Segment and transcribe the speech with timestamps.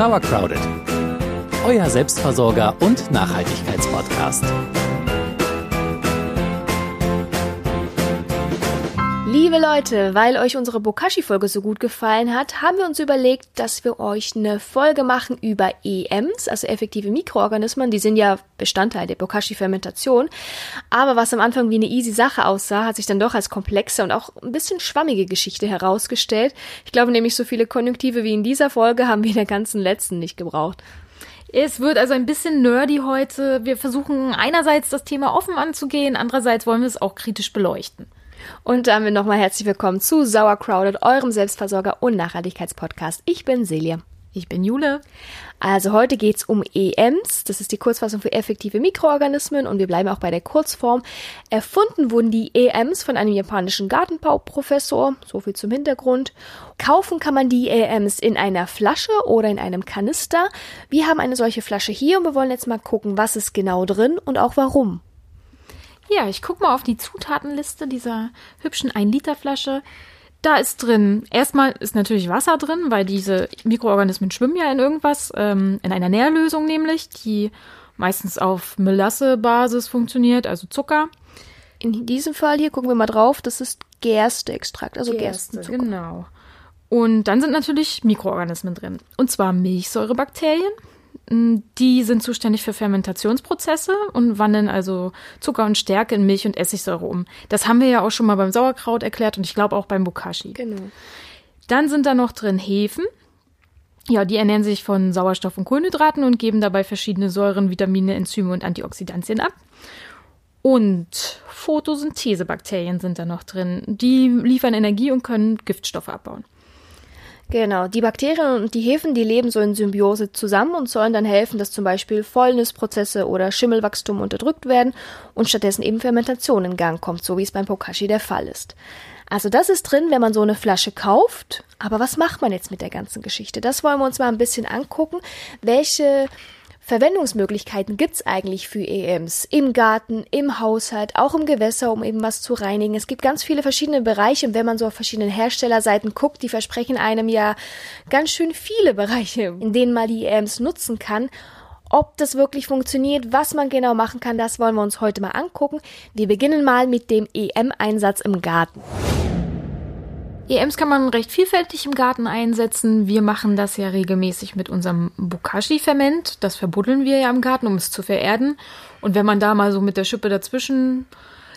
[0.00, 0.58] Sauercrowded,
[1.66, 4.44] euer Selbstversorger und Nachhaltigkeitspodcast.
[9.32, 13.84] Liebe Leute, weil euch unsere Bokashi-Folge so gut gefallen hat, haben wir uns überlegt, dass
[13.84, 17.92] wir euch eine Folge machen über EMs, also effektive Mikroorganismen.
[17.92, 20.28] Die sind ja Bestandteil der Bokashi-Fermentation.
[20.90, 24.02] Aber was am Anfang wie eine easy Sache aussah, hat sich dann doch als komplexe
[24.02, 26.52] und auch ein bisschen schwammige Geschichte herausgestellt.
[26.84, 29.80] Ich glaube nämlich, so viele Konjunktive wie in dieser Folge haben wir in der ganzen
[29.80, 30.82] letzten nicht gebraucht.
[31.52, 33.64] Es wird also ein bisschen nerdy heute.
[33.64, 38.06] Wir versuchen einerseits das Thema offen anzugehen, andererseits wollen wir es auch kritisch beleuchten.
[38.62, 43.22] Und damit nochmal herzlich willkommen zu Sauercrowded, eurem Selbstversorger und Nachhaltigkeitspodcast.
[43.24, 43.98] Ich bin Celia.
[44.32, 45.00] Ich bin Jule.
[45.58, 47.42] Also heute geht's um EMs.
[47.42, 51.02] Das ist die Kurzfassung für effektive Mikroorganismen und wir bleiben auch bei der Kurzform.
[51.50, 55.16] Erfunden wurden die EMs von einem japanischen Gartenbauprofessor.
[55.26, 56.32] So viel zum Hintergrund.
[56.78, 60.48] Kaufen kann man die EMs in einer Flasche oder in einem Kanister.
[60.88, 63.84] Wir haben eine solche Flasche hier und wir wollen jetzt mal gucken, was ist genau
[63.84, 65.00] drin und auch warum.
[66.10, 69.82] Ja, ich guck mal auf die Zutatenliste dieser hübschen 1-Liter-Flasche.
[70.42, 75.32] Da ist drin, erstmal ist natürlich Wasser drin, weil diese Mikroorganismen schwimmen ja in irgendwas,
[75.36, 77.50] ähm, in einer Nährlösung nämlich, die
[77.96, 81.08] meistens auf Melasse-Basis funktioniert, also Zucker.
[81.78, 85.78] In diesem Fall hier gucken wir mal drauf, das ist Gersteextrakt, also Gerste, Gerstenzucker.
[85.78, 86.26] Genau.
[86.88, 88.98] Und dann sind natürlich Mikroorganismen drin.
[89.16, 90.72] Und zwar Milchsäurebakterien,
[91.30, 97.06] die sind zuständig für Fermentationsprozesse und wandeln also Zucker und Stärke in Milch und Essigsäure
[97.06, 97.24] um.
[97.48, 100.02] Das haben wir ja auch schon mal beim Sauerkraut erklärt und ich glaube auch beim
[100.02, 100.52] Bokashi.
[100.54, 100.82] Genau.
[101.68, 103.04] Dann sind da noch drin Hefen.
[104.08, 108.52] Ja, die ernähren sich von Sauerstoff und Kohlenhydraten und geben dabei verschiedene Säuren, Vitamine, Enzyme
[108.52, 109.52] und Antioxidantien ab.
[110.62, 113.82] Und Photosynthesebakterien sind da noch drin.
[113.86, 116.44] Die liefern Energie und können Giftstoffe abbauen.
[117.50, 121.24] Genau, die Bakterien und die Hefen, die leben so in Symbiose zusammen und sollen dann
[121.24, 124.94] helfen, dass zum Beispiel Fäulnisprozesse oder Schimmelwachstum unterdrückt werden
[125.34, 128.76] und stattdessen eben Fermentation in Gang kommt, so wie es beim Bokashi der Fall ist.
[129.28, 131.64] Also das ist drin, wenn man so eine Flasche kauft.
[131.80, 133.60] Aber was macht man jetzt mit der ganzen Geschichte?
[133.60, 135.16] Das wollen wir uns mal ein bisschen angucken.
[135.60, 136.28] Welche
[136.90, 139.44] Verwendungsmöglichkeiten gibt's eigentlich für EMs?
[139.48, 142.96] Im Garten, im Haushalt, auch im Gewässer, um eben was zu reinigen.
[142.96, 146.48] Es gibt ganz viele verschiedene Bereiche und wenn man so auf verschiedenen Herstellerseiten guckt, die
[146.48, 147.54] versprechen einem ja
[148.08, 151.30] ganz schön viele Bereiche, in denen man die EMs nutzen kann.
[151.90, 155.30] Ob das wirklich funktioniert, was man genau machen kann, das wollen wir uns heute mal
[155.30, 155.80] angucken.
[156.12, 158.80] Wir beginnen mal mit dem EM-Einsatz im Garten.
[160.50, 163.06] EMs kann man recht vielfältig im Garten einsetzen.
[163.06, 166.42] Wir machen das ja regelmäßig mit unserem Bokashi-Ferment.
[166.42, 168.58] Das verbuddeln wir ja im Garten, um es zu vererden.
[169.00, 171.06] Und wenn man da mal so mit der Schippe dazwischen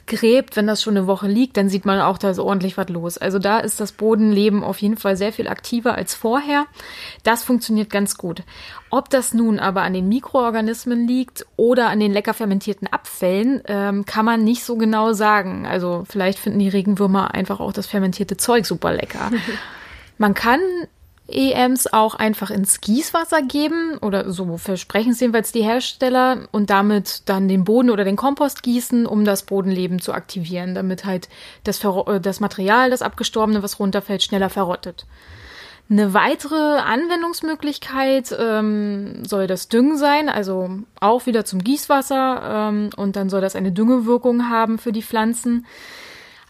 [0.05, 2.89] gräbt, wenn das schon eine Woche liegt, dann sieht man auch, da ist ordentlich was
[2.89, 3.17] los.
[3.17, 6.65] Also da ist das Bodenleben auf jeden Fall sehr viel aktiver als vorher.
[7.23, 8.43] Das funktioniert ganz gut.
[8.89, 14.05] Ob das nun aber an den Mikroorganismen liegt oder an den lecker fermentierten Abfällen, ähm,
[14.05, 15.65] kann man nicht so genau sagen.
[15.65, 19.31] Also vielleicht finden die Regenwürmer einfach auch das fermentierte Zeug super lecker.
[20.17, 20.59] Man kann
[21.27, 27.23] EMs auch einfach ins Gießwasser geben oder so versprechen es jedenfalls die Hersteller und damit
[27.25, 31.29] dann den Boden oder den Kompost gießen, um das Bodenleben zu aktivieren, damit halt
[31.63, 35.05] das, Ver das Material, das abgestorbene, was runterfällt, schneller verrottet.
[35.89, 40.69] Eine weitere Anwendungsmöglichkeit ähm, soll das Düngen sein, also
[40.99, 45.65] auch wieder zum Gießwasser ähm, und dann soll das eine Düngewirkung haben für die Pflanzen.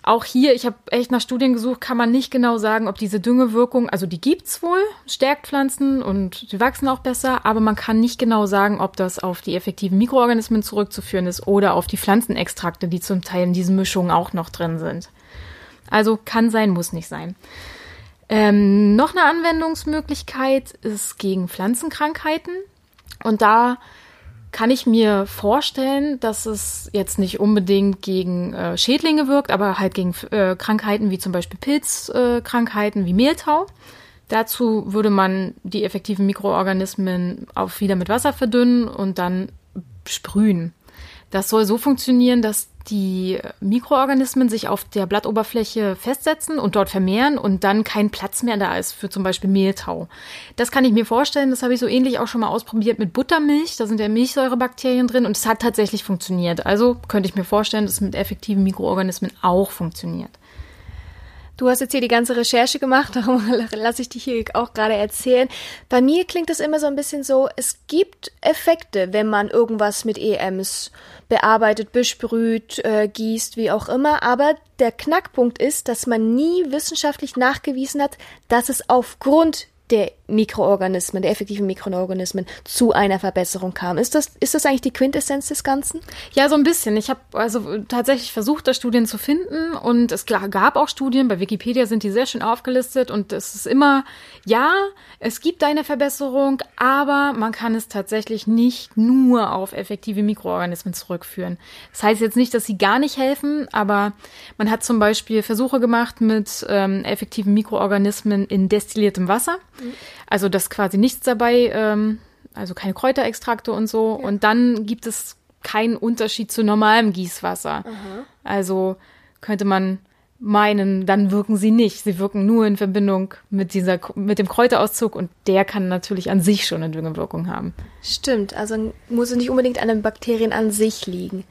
[0.05, 3.21] Auch hier, ich habe echt nach Studien gesucht, kann man nicht genau sagen, ob diese
[3.21, 8.01] Düngewirkung, also die gibt's wohl, stärkt Pflanzen und sie wachsen auch besser, aber man kann
[8.01, 12.89] nicht genau sagen, ob das auf die effektiven Mikroorganismen zurückzuführen ist oder auf die Pflanzenextrakte,
[12.89, 15.09] die zum Teil in diesen Mischungen auch noch drin sind.
[15.89, 17.35] Also kann sein, muss nicht sein.
[18.27, 22.53] Ähm, noch eine Anwendungsmöglichkeit ist gegen Pflanzenkrankheiten.
[23.23, 23.77] Und da
[24.53, 29.95] kann ich mir vorstellen, dass es jetzt nicht unbedingt gegen äh, Schädlinge wirkt, aber halt
[29.95, 33.65] gegen äh, Krankheiten wie zum Beispiel Pilzkrankheiten wie Mehltau.
[34.29, 39.49] Dazu würde man die effektiven Mikroorganismen auch wieder mit Wasser verdünnen und dann
[40.07, 40.73] sprühen.
[41.33, 47.39] Das soll so funktionieren, dass die Mikroorganismen sich auf der Blattoberfläche festsetzen und dort vermehren
[47.39, 50.07] und dann kein Platz mehr da ist für zum Beispiel Mehltau.
[50.57, 53.13] Das kann ich mir vorstellen, das habe ich so ähnlich auch schon mal ausprobiert mit
[53.13, 53.77] Buttermilch.
[53.77, 56.67] Da sind ja Milchsäurebakterien drin und es hat tatsächlich funktioniert.
[56.67, 60.29] Also könnte ich mir vorstellen, dass es mit effektiven Mikroorganismen auch funktioniert.
[61.55, 64.95] Du hast jetzt hier die ganze Recherche gemacht, darum lasse ich dich hier auch gerade
[64.95, 65.47] erzählen.
[65.87, 70.03] Bei mir klingt das immer so ein bisschen so, es gibt Effekte, wenn man irgendwas
[70.03, 70.91] mit EMs
[71.29, 74.23] bearbeitet, besprüht, äh, gießt, wie auch immer.
[74.23, 78.17] Aber der Knackpunkt ist, dass man nie wissenschaftlich nachgewiesen hat,
[78.47, 83.97] dass es aufgrund der Mikroorganismen, der effektiven Mikroorganismen zu einer Verbesserung kam.
[83.97, 85.99] Ist das, ist das eigentlich die Quintessenz des Ganzen?
[86.31, 86.95] Ja, so ein bisschen.
[86.95, 91.39] Ich habe also tatsächlich versucht, da Studien zu finden und es gab auch Studien, bei
[91.39, 94.05] Wikipedia sind die sehr schön aufgelistet und es ist immer,
[94.45, 94.71] ja,
[95.19, 101.57] es gibt eine Verbesserung, aber man kann es tatsächlich nicht nur auf effektive Mikroorganismen zurückführen.
[101.91, 104.13] Das heißt jetzt nicht, dass sie gar nicht helfen, aber
[104.57, 109.57] man hat zum Beispiel Versuche gemacht mit ähm, effektiven Mikroorganismen in destilliertem Wasser.
[109.79, 109.93] Mhm.
[110.27, 112.19] Also das quasi nichts dabei, ähm,
[112.53, 114.19] also keine Kräuterextrakte und so.
[114.19, 114.27] Ja.
[114.27, 117.83] Und dann gibt es keinen Unterschied zu normalem Gießwasser.
[117.85, 118.25] Aha.
[118.43, 118.97] Also
[119.41, 119.99] könnte man
[120.43, 122.03] meinen, dann wirken sie nicht.
[122.03, 126.41] Sie wirken nur in Verbindung mit dieser, mit dem Kräuterauszug und der kann natürlich an
[126.41, 127.73] sich schon eine Düngewirkung haben.
[128.01, 131.45] Stimmt, also muss es nicht unbedingt an den Bakterien an sich liegen.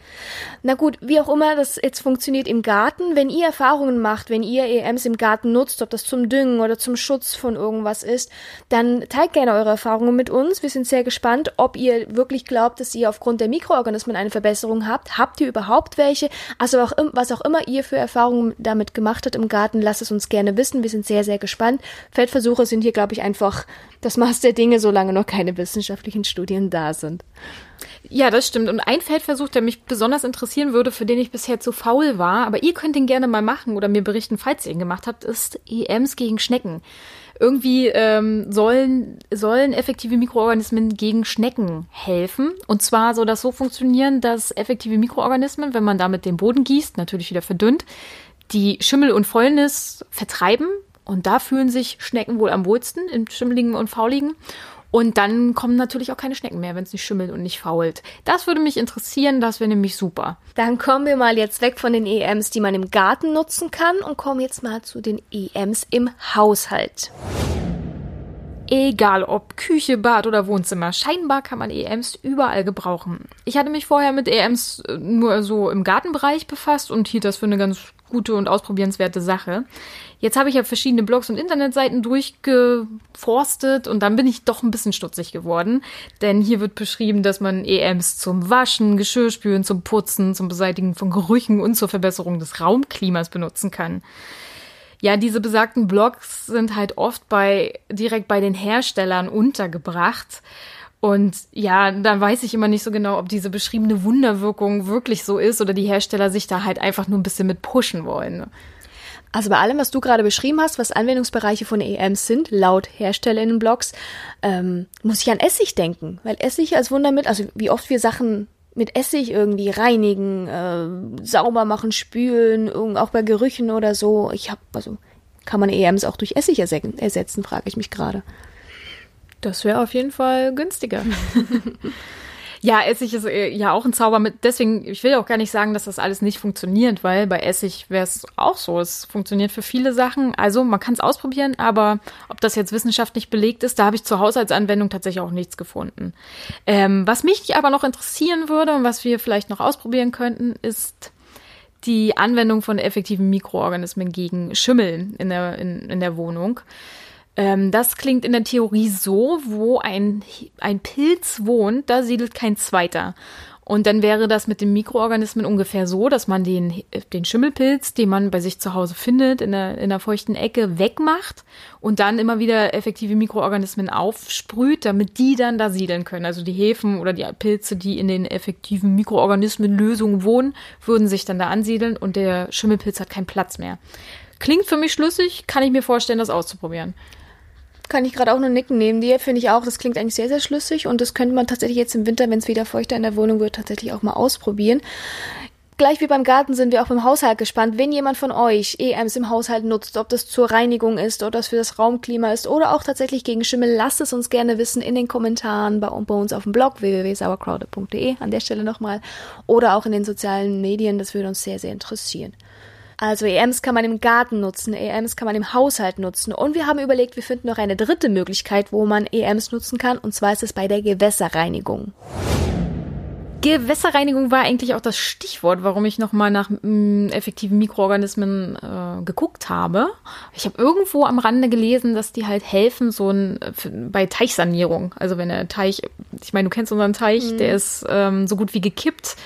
[0.63, 4.43] Na gut, wie auch immer das jetzt funktioniert im Garten, wenn ihr Erfahrungen macht, wenn
[4.43, 8.31] ihr EMs im Garten nutzt, ob das zum Düngen oder zum Schutz von irgendwas ist,
[8.69, 10.63] dann teilt gerne eure Erfahrungen mit uns.
[10.63, 14.87] Wir sind sehr gespannt, ob ihr wirklich glaubt, dass ihr aufgrund der Mikroorganismen eine Verbesserung
[14.87, 15.17] habt.
[15.17, 16.29] Habt ihr überhaupt welche?
[16.59, 20.03] Also auch, was auch immer ihr für Erfahrungen damit damit gemacht hat im Garten, lasst
[20.03, 20.83] es uns gerne wissen.
[20.83, 21.81] Wir sind sehr, sehr gespannt.
[22.11, 23.65] Feldversuche sind hier, glaube ich, einfach
[24.01, 27.25] das Maß der Dinge, solange noch keine wissenschaftlichen Studien da sind.
[28.09, 28.69] Ja, das stimmt.
[28.69, 32.47] Und ein Feldversuch, der mich besonders interessieren würde, für den ich bisher zu faul war,
[32.47, 35.25] aber ihr könnt ihn gerne mal machen oder mir berichten, falls ihr ihn gemacht habt,
[35.25, 36.83] ist EMs gegen Schnecken.
[37.41, 42.53] Irgendwie ähm, sollen, sollen effektive Mikroorganismen gegen Schnecken helfen.
[42.67, 46.99] Und zwar soll das so funktionieren, dass effektive Mikroorganismen, wenn man damit den Boden gießt,
[46.99, 47.85] natürlich wieder verdünnt,
[48.53, 50.69] die Schimmel und Fäulnis vertreiben.
[51.05, 54.35] Und da fühlen sich Schnecken wohl am wohlsten, im Schimmeligen und Fauligen.
[54.93, 58.03] Und dann kommen natürlich auch keine Schnecken mehr, wenn es nicht schimmelt und nicht fault.
[58.27, 60.37] Das würde mich interessieren, das wäre nämlich super.
[60.55, 63.97] Dann kommen wir mal jetzt weg von den EMs, die man im Garten nutzen kann
[63.97, 67.11] und kommen jetzt mal zu den EMs im Haushalt.
[68.69, 73.27] Egal ob Küche, Bad oder Wohnzimmer, scheinbar kann man EMs überall gebrauchen.
[73.45, 77.39] Ich hatte mich vorher mit EMs äh, nur so im Gartenbereich befasst und hielt das
[77.39, 79.65] für eine ganz gute und ausprobierenswerte Sache.
[80.21, 84.71] Jetzt habe ich ja verschiedene Blogs und Internetseiten durchgeforstet und dann bin ich doch ein
[84.71, 85.83] bisschen stutzig geworden,
[86.21, 91.11] denn hier wird beschrieben, dass man EMs zum Waschen, Geschirrspülen, zum Putzen, zum Beseitigen von
[91.11, 94.03] Gerüchen und zur Verbesserung des Raumklimas benutzen kann.
[95.01, 100.43] Ja, diese besagten Blogs sind halt oft bei direkt bei den Herstellern untergebracht.
[101.03, 105.39] Und ja, dann weiß ich immer nicht so genau, ob diese beschriebene Wunderwirkung wirklich so
[105.39, 108.47] ist oder die Hersteller sich da halt einfach nur ein bisschen mit pushen wollen.
[109.33, 113.95] Also bei allem, was du gerade beschrieben hast, was Anwendungsbereiche von EMs sind, laut HerstellerInnen-Blogs,
[114.43, 116.21] ähm, muss ich an Essig denken.
[116.23, 118.47] Weil Essig als Wundermittel, also wie oft wir Sachen
[118.77, 124.31] mit Essig irgendwie reinigen, äh, sauber machen, spülen, auch bei Gerüchen oder so.
[124.31, 124.99] Ich habe, also
[125.47, 128.23] kann man EMs auch durch Essig ersetzen, frage ich mich gerade.
[129.43, 131.03] Das wäre auf jeden Fall günstiger.
[132.61, 134.45] ja, Essig ist äh, ja auch ein Zauber mit.
[134.45, 137.87] Deswegen, ich will auch gar nicht sagen, dass das alles nicht funktioniert, weil bei Essig
[137.91, 138.79] wäre es auch so.
[138.79, 140.33] Es funktioniert für viele Sachen.
[140.37, 141.99] Also man kann es ausprobieren, aber
[142.29, 146.15] ob das jetzt wissenschaftlich belegt ist, da habe ich zur Haushaltsanwendung tatsächlich auch nichts gefunden.
[146.65, 151.11] Ähm, was mich aber noch interessieren würde und was wir vielleicht noch ausprobieren könnten, ist
[151.83, 156.61] die Anwendung von effektiven Mikroorganismen gegen Schimmel in der, in, in der Wohnung.
[157.37, 160.23] Ähm, das klingt in der Theorie so, wo ein,
[160.61, 163.15] ein Pilz wohnt, da siedelt kein zweiter.
[163.65, 168.09] Und dann wäre das mit den Mikroorganismen ungefähr so, dass man den, den Schimmelpilz, den
[168.09, 171.45] man bei sich zu Hause findet, in der, in der feuchten Ecke wegmacht
[171.81, 176.27] und dann immer wieder effektive Mikroorganismen aufsprüht, damit die dann da siedeln können.
[176.27, 180.55] Also die Hefen oder die Pilze, die in den effektiven Mikroorganismenlösungen wohnen,
[180.85, 183.79] würden sich dann da ansiedeln und der Schimmelpilz hat keinen Platz mehr.
[184.41, 186.95] Klingt für mich schlüssig, kann ich mir vorstellen, das auszuprobieren
[187.93, 189.21] kann ich gerade auch nur nicken neben dir.
[189.21, 191.95] Finde ich auch, das klingt eigentlich sehr, sehr schlüssig und das könnte man tatsächlich jetzt
[191.95, 194.81] im Winter, wenn es wieder feuchter in der Wohnung wird, tatsächlich auch mal ausprobieren.
[195.77, 197.77] Gleich wie beim Garten sind wir auch beim Haushalt gespannt.
[197.77, 201.49] Wenn jemand von euch EMs im Haushalt nutzt, ob das zur Reinigung ist oder das
[201.49, 204.95] für das Raumklima ist oder auch tatsächlich gegen Schimmel, lasst es uns gerne wissen in
[204.95, 209.03] den Kommentaren bei, bei uns auf dem Blog www.sauerkraude.de an der Stelle nochmal
[209.47, 210.99] oder auch in den sozialen Medien.
[210.99, 212.33] Das würde uns sehr, sehr interessieren.
[213.03, 216.33] Also EMs kann man im Garten nutzen, EMs kann man im Haushalt nutzen.
[216.33, 219.99] Und wir haben überlegt, wir finden noch eine dritte Möglichkeit, wo man EMs nutzen kann.
[219.99, 221.95] Und zwar ist es bei der Gewässerreinigung.
[223.41, 229.03] Gewässerreinigung war eigentlich auch das Stichwort, warum ich nochmal nach mh, mm, effektiven Mikroorganismen äh,
[229.03, 229.89] geguckt habe.
[230.33, 233.41] Ich habe irgendwo am Rande gelesen, dass die halt helfen, so ein
[233.91, 234.95] bei Teichsanierung.
[234.97, 235.83] Also wenn der Teich,
[236.23, 237.39] ich meine, du kennst unseren Teich, mhm.
[237.39, 239.17] der ist ähm, so gut wie gekippt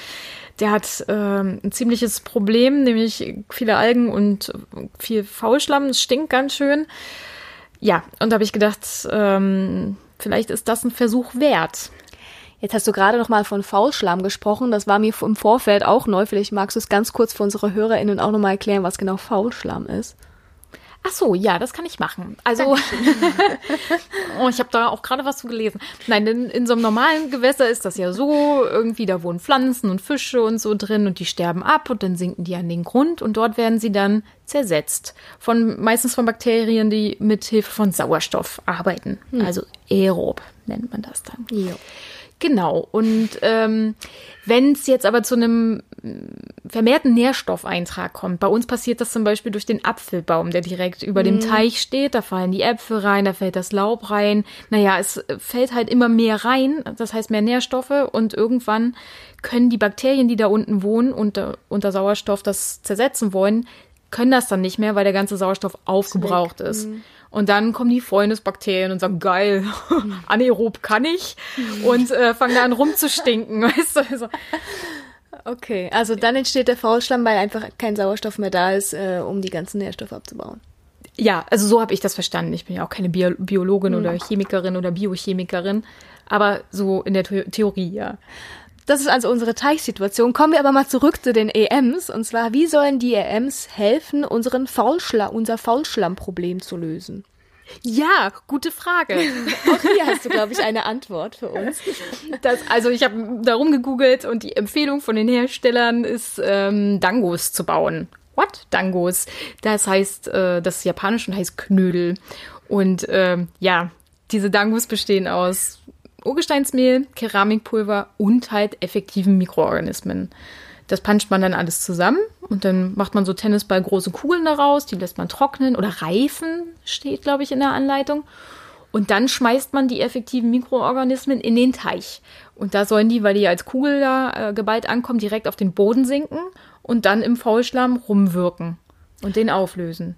[0.61, 4.53] der hat ähm, ein ziemliches Problem, nämlich viele Algen und
[4.99, 5.87] viel Faulschlamm.
[5.87, 6.87] Es stinkt ganz schön.
[7.81, 11.91] Ja, und da habe ich gedacht, ähm, vielleicht ist das ein Versuch wert.
[12.61, 14.71] Jetzt hast du gerade noch mal von Faulschlamm gesprochen.
[14.71, 16.25] Das war mir im Vorfeld auch neu.
[16.25, 19.19] Vielleicht magst du es ganz kurz für unsere HörerInnen auch noch mal erklären, was genau
[19.19, 20.17] Faulschlamm ist.
[21.03, 22.37] Ach so, ja, das kann ich machen.
[22.45, 22.77] Also,
[24.41, 25.81] oh, ich habe da auch gerade was zu gelesen.
[26.07, 29.91] Nein, in, in so einem normalen Gewässer ist das ja so, irgendwie da wohnen Pflanzen
[29.91, 32.83] und Fische und so drin und die sterben ab und dann sinken die an den
[32.83, 35.15] Grund und dort werden sie dann zersetzt.
[35.39, 39.19] Von, meistens von Bakterien, die mit Hilfe von Sauerstoff arbeiten.
[39.31, 39.45] Hm.
[39.45, 41.47] Also aerob nennt man das dann.
[41.51, 41.75] Ja.
[42.39, 42.87] Genau.
[42.93, 43.95] Und ähm,
[44.45, 45.83] wenn es jetzt aber zu einem
[46.69, 51.23] vermehrten Nährstoffeintrag kommt, bei uns passiert das zum Beispiel durch den Apfelbaum, der direkt über
[51.23, 51.25] mm.
[51.25, 51.41] dem mhm.
[51.41, 52.15] Teich steht.
[52.15, 54.45] Da fallen die Äpfel rein, da fällt das Laub rein.
[54.69, 58.95] Naja, es fällt halt immer mehr rein, das heißt mehr Nährstoffe und irgendwann
[59.43, 63.67] können die Bakterien, die da unten wohnen und uh, unter Sauerstoff das zersetzen wollen,
[64.11, 66.89] können das dann nicht mehr, weil der ganze Sauerstoff aufgebraucht ist.
[66.89, 67.03] Mm.
[67.37, 69.63] Und dann kommen die Freundesbakterien und sagen, geil,
[70.27, 71.37] anaerob kann ich.
[71.85, 74.01] Und äh, fangen an rumzustinken, weißt du.
[74.11, 74.29] Also,
[75.45, 79.43] okay, also dann entsteht der Faulschlamm, weil einfach kein Sauerstoff mehr da ist, äh, um
[79.43, 80.63] die ganzen Nährstoffe abzubauen.
[81.19, 82.55] Ja, also so habe ich das verstanden.
[82.55, 83.99] Ich bin ja auch keine Bio Biologin mhm.
[83.99, 85.85] oder Chemikerin oder Biochemikerin,
[86.25, 88.17] aber so in der The Theorie, ja.
[88.87, 90.33] Das ist also unsere Teichsituation.
[90.33, 92.09] Kommen wir aber mal zurück zu den EMs.
[92.09, 97.25] Und zwar, wie sollen die EMs helfen, unseren Faulschla unser Faulschlammproblem zu lösen?
[97.83, 99.15] Ja, gute Frage.
[99.67, 101.81] Auch hier hast du, glaube ich, eine Antwort für uns.
[102.43, 107.53] Das, also ich habe darum gegoogelt und die Empfehlung von den Herstellern ist, ähm, Dangos
[107.53, 108.07] zu bauen.
[108.37, 108.67] What?
[108.71, 109.27] Dangos.
[109.63, 112.15] Das heißt, äh, das Japanische heißt Knödel.
[112.69, 113.91] Und ähm, ja,
[114.31, 115.81] diese Dangos bestehen aus
[116.27, 120.31] Urgesteinsmehl, Keramikpulver und halt effektiven Mikroorganismen.
[120.89, 124.87] Das puncht man dann alles zusammen und dann macht man so Tennisball große Kugeln daraus,
[124.87, 128.25] die lässt man trocknen oder reifen, steht glaube ich in der Anleitung.
[128.93, 132.23] Und dann schmeißt man die effektiven Mikroorganismen in den Teich.
[132.55, 135.73] Und da sollen die, weil die als Kugel da äh, geballt ankommen, direkt auf den
[135.73, 136.39] Boden sinken
[136.83, 138.79] und dann im Faulschlamm rumwirken
[139.23, 140.15] und den auflösen.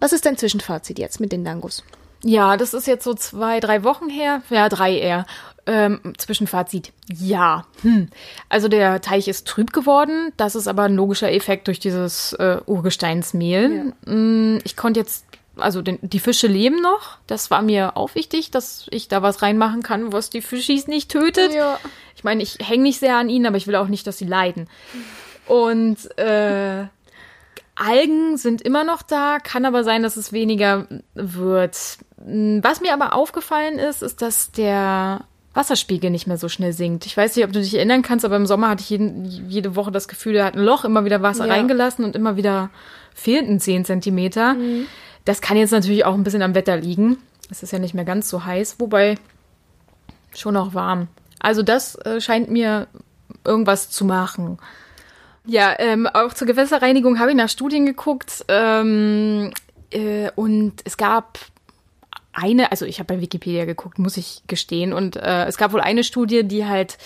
[0.00, 1.84] Was ist dein Zwischenfazit jetzt mit den Dangos?
[2.24, 4.42] Ja, das ist jetzt so zwei, drei Wochen her.
[4.50, 5.26] Ja, drei eher.
[5.64, 6.92] Ähm, Zwischenfazit.
[7.08, 7.66] Ja.
[7.82, 8.08] Hm.
[8.48, 10.32] Also der Teich ist trüb geworden.
[10.36, 13.92] Das ist aber ein logischer Effekt durch dieses äh, Urgesteinsmehl.
[14.04, 14.10] Ja.
[14.12, 15.24] Hm, ich konnte jetzt,
[15.56, 17.18] also den, die Fische leben noch.
[17.26, 21.10] Das war mir auch wichtig, dass ich da was reinmachen kann, was die Fischis nicht
[21.10, 21.54] tötet.
[21.54, 21.78] Ja.
[22.16, 24.26] Ich meine, ich hänge nicht sehr an ihnen, aber ich will auch nicht, dass sie
[24.26, 24.68] leiden.
[25.46, 26.86] Und äh,
[27.74, 31.98] Algen sind immer noch da, kann aber sein, dass es weniger wird.
[32.16, 35.24] Was mir aber aufgefallen ist, ist, dass der
[35.54, 37.06] Wasserspiegel nicht mehr so schnell sinkt.
[37.06, 39.76] Ich weiß nicht, ob du dich erinnern kannst, aber im Sommer hatte ich jeden, jede
[39.76, 41.52] Woche das Gefühl, er hat ein Loch, immer wieder Wasser ja.
[41.52, 42.70] reingelassen und immer wieder
[43.14, 44.54] fehlten 10 Zentimeter.
[44.54, 44.86] Mhm.
[45.24, 47.18] Das kann jetzt natürlich auch ein bisschen am Wetter liegen.
[47.50, 49.16] Es ist ja nicht mehr ganz so heiß, wobei
[50.34, 51.08] schon auch warm.
[51.38, 52.86] Also das äh, scheint mir
[53.44, 54.58] irgendwas zu machen.
[55.44, 59.52] Ja, ähm, auch zur Gewässerreinigung habe ich nach Studien geguckt ähm,
[59.90, 61.38] äh, und es gab
[62.32, 65.80] eine, also ich habe bei Wikipedia geguckt, muss ich gestehen, und äh, es gab wohl
[65.80, 66.96] eine Studie, die halt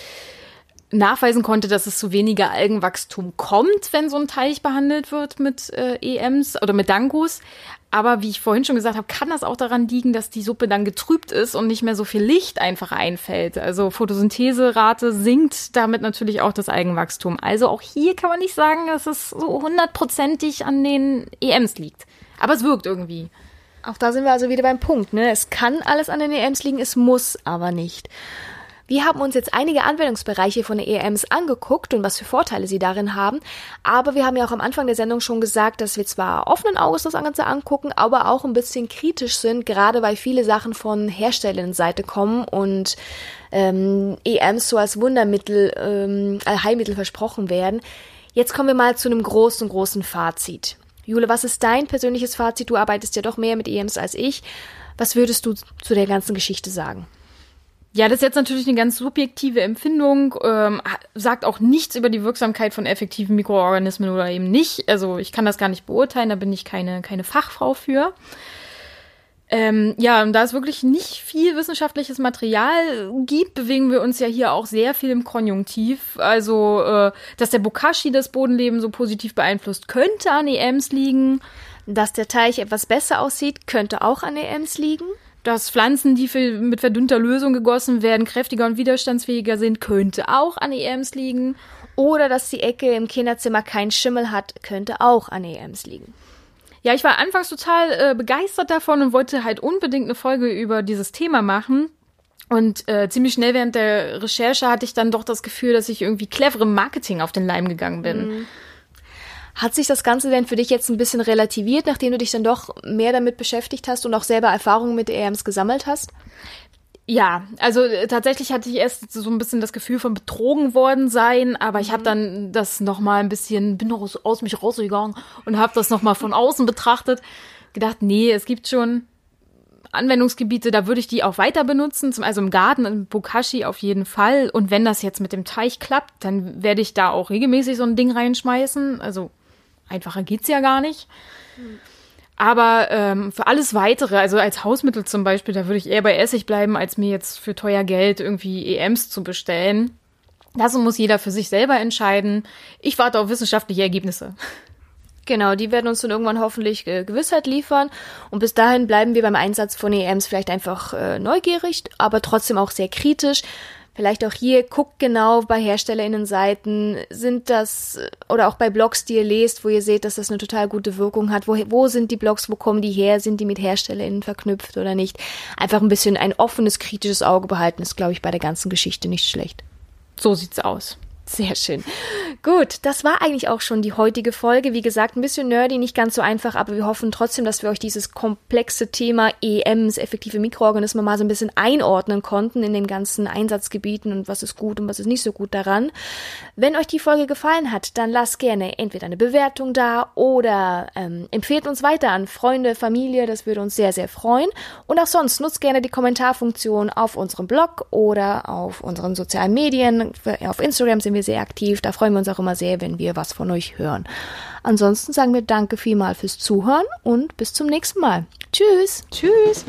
[0.91, 5.69] nachweisen konnte, dass es zu weniger Algenwachstum kommt, wenn so ein Teich behandelt wird mit
[5.73, 7.41] äh, EMs oder mit Dangus.
[7.89, 10.67] Aber wie ich vorhin schon gesagt habe, kann das auch daran liegen, dass die Suppe
[10.67, 13.57] dann getrübt ist und nicht mehr so viel Licht einfach einfällt.
[13.57, 17.37] Also Photosyntheserate sinkt damit natürlich auch das Algenwachstum.
[17.41, 22.05] Also auch hier kann man nicht sagen, dass es so hundertprozentig an den EMs liegt.
[22.39, 23.29] Aber es wirkt irgendwie.
[23.83, 25.13] Auch da sind wir also wieder beim Punkt.
[25.13, 25.31] Ne?
[25.31, 28.09] Es kann alles an den EMs liegen, es muss aber nicht.
[28.89, 33.15] Wir haben uns jetzt einige Anwendungsbereiche von EMs angeguckt und was für Vorteile sie darin
[33.15, 33.41] haben.
[33.83, 36.77] Aber wir haben ja auch am Anfang der Sendung schon gesagt, dass wir zwar offenen
[36.77, 41.09] Auges das Ganze angucken, aber auch ein bisschen kritisch sind, gerade weil viele Sachen von
[41.09, 42.95] Herstellerinnenseite kommen und
[43.51, 47.81] ähm, EMs so als Wundermittel, ähm, Heilmittel versprochen werden.
[48.33, 50.77] Jetzt kommen wir mal zu einem großen, großen Fazit.
[51.05, 52.69] Jule, was ist dein persönliches Fazit?
[52.69, 54.43] Du arbeitest ja doch mehr mit EMs als ich.
[54.97, 57.05] Was würdest du zu der ganzen Geschichte sagen?
[57.97, 60.83] Ja, das ist jetzt natürlich eine ganz subjektive Empfindung, ähm,
[61.15, 64.87] sagt auch nichts über die Wirksamkeit von effektiven Mikroorganismen oder eben nicht.
[64.87, 68.13] Also ich kann das gar nicht beurteilen, da bin ich keine, keine Fachfrau für.
[69.49, 74.27] Ähm, ja, und da es wirklich nicht viel wissenschaftliches Material gibt, bewegen wir uns ja
[74.27, 76.19] hier auch sehr viel im Konjunktiv.
[76.19, 81.41] Also, äh, dass der Bokashi das Bodenleben so positiv beeinflusst, könnte an EMs liegen.
[81.87, 85.05] Dass der Teich etwas besser aussieht, könnte auch an EMs liegen.
[85.47, 86.27] Dass Pflanzen, die
[86.59, 91.55] mit verdünnter Lösung gegossen werden, kräftiger und widerstandsfähiger sind, könnte auch an EMs liegen.
[91.95, 96.13] Oder dass die Ecke im Kinderzimmer keinen Schimmel hat, könnte auch an EMs liegen.
[96.83, 100.83] Ja, ich war anfangs total äh, begeistert davon und wollte halt unbedingt eine Folge über
[100.83, 101.91] dieses Thema machen.
[102.49, 106.01] Und äh, ziemlich schnell während der Recherche hatte ich dann doch das Gefühl, dass ich
[106.01, 108.27] irgendwie cleverem Marketing auf den Leim gegangen bin.
[108.27, 108.47] Mhm.
[109.57, 112.43] Hat sich das Ganze denn für dich jetzt ein bisschen relativiert, nachdem du dich dann
[112.43, 116.11] doch mehr damit beschäftigt hast und auch selber Erfahrungen mit EMs gesammelt hast?
[117.07, 121.09] Ja, also äh, tatsächlich hatte ich erst so ein bisschen das Gefühl von betrogen worden
[121.09, 122.05] sein, aber ich habe mhm.
[122.05, 126.03] dann das noch mal ein bisschen bin aus, aus mich rausgegangen und habe das noch
[126.03, 127.21] mal von außen betrachtet,
[127.73, 129.07] gedacht, nee, es gibt schon
[129.91, 134.05] Anwendungsgebiete, da würde ich die auch weiter benutzen, also im Garten, im Bokashi auf jeden
[134.05, 134.51] Fall.
[134.51, 137.83] Und wenn das jetzt mit dem Teich klappt, dann werde ich da auch regelmäßig so
[137.83, 139.01] ein Ding reinschmeißen.
[139.01, 139.31] Also
[139.89, 141.07] einfacher geht's ja gar nicht.
[142.35, 146.15] Aber ähm, für alles Weitere, also als Hausmittel zum Beispiel, da würde ich eher bei
[146.15, 149.97] Essig bleiben, als mir jetzt für teuer Geld irgendwie EMs zu bestellen.
[150.53, 152.43] Das muss jeder für sich selber entscheiden.
[152.79, 154.35] Ich warte auf wissenschaftliche Ergebnisse.
[155.27, 157.89] Genau, die werden uns dann irgendwann hoffentlich Gewissheit liefern.
[158.31, 162.57] Und bis dahin bleiben wir beim Einsatz von EMs vielleicht einfach äh, neugierig, aber trotzdem
[162.57, 163.41] auch sehr kritisch.
[163.97, 167.97] Vielleicht auch hier, guckt genau bei HerstellerInnen-Seiten, sind das,
[168.29, 170.97] oder auch bei Blogs, die ihr lest, wo ihr seht, dass das eine total gute
[170.97, 171.47] Wirkung hat.
[171.47, 173.19] Wo, wo sind die Blogs, wo kommen die her?
[173.19, 175.17] Sind die mit HerstellerInnen verknüpft oder nicht?
[175.57, 179.07] Einfach ein bisschen ein offenes, kritisches Auge behalten, ist, glaube ich, bei der ganzen Geschichte
[179.07, 179.63] nicht schlecht.
[180.19, 180.99] So sieht's aus.
[181.27, 181.83] Sehr schön.
[182.41, 184.71] Gut, das war eigentlich auch schon die heutige Folge.
[184.71, 187.69] Wie gesagt, ein bisschen nerdy, nicht ganz so einfach, aber wir hoffen trotzdem, dass wir
[187.69, 192.87] euch dieses komplexe Thema EMs, effektive Mikroorganismen, mal so ein bisschen einordnen konnten in den
[192.87, 195.91] ganzen Einsatzgebieten und was ist gut und was ist nicht so gut daran.
[196.55, 201.27] Wenn euch die Folge gefallen hat, dann lasst gerne entweder eine Bewertung da oder ähm,
[201.31, 204.49] empfehlt uns weiter an Freunde, Familie, das würde uns sehr, sehr freuen.
[204.85, 210.13] Und auch sonst nutzt gerne die Kommentarfunktion auf unserem Blog oder auf unseren sozialen Medien.
[210.45, 211.81] Auf Instagram sind wir wir sehr aktiv.
[211.81, 214.05] Da freuen wir uns auch immer sehr, wenn wir was von euch hören.
[214.63, 218.25] Ansonsten sagen wir danke vielmal fürs Zuhören und bis zum nächsten Mal.
[218.53, 219.03] Tschüss.
[219.11, 219.65] Tschüss.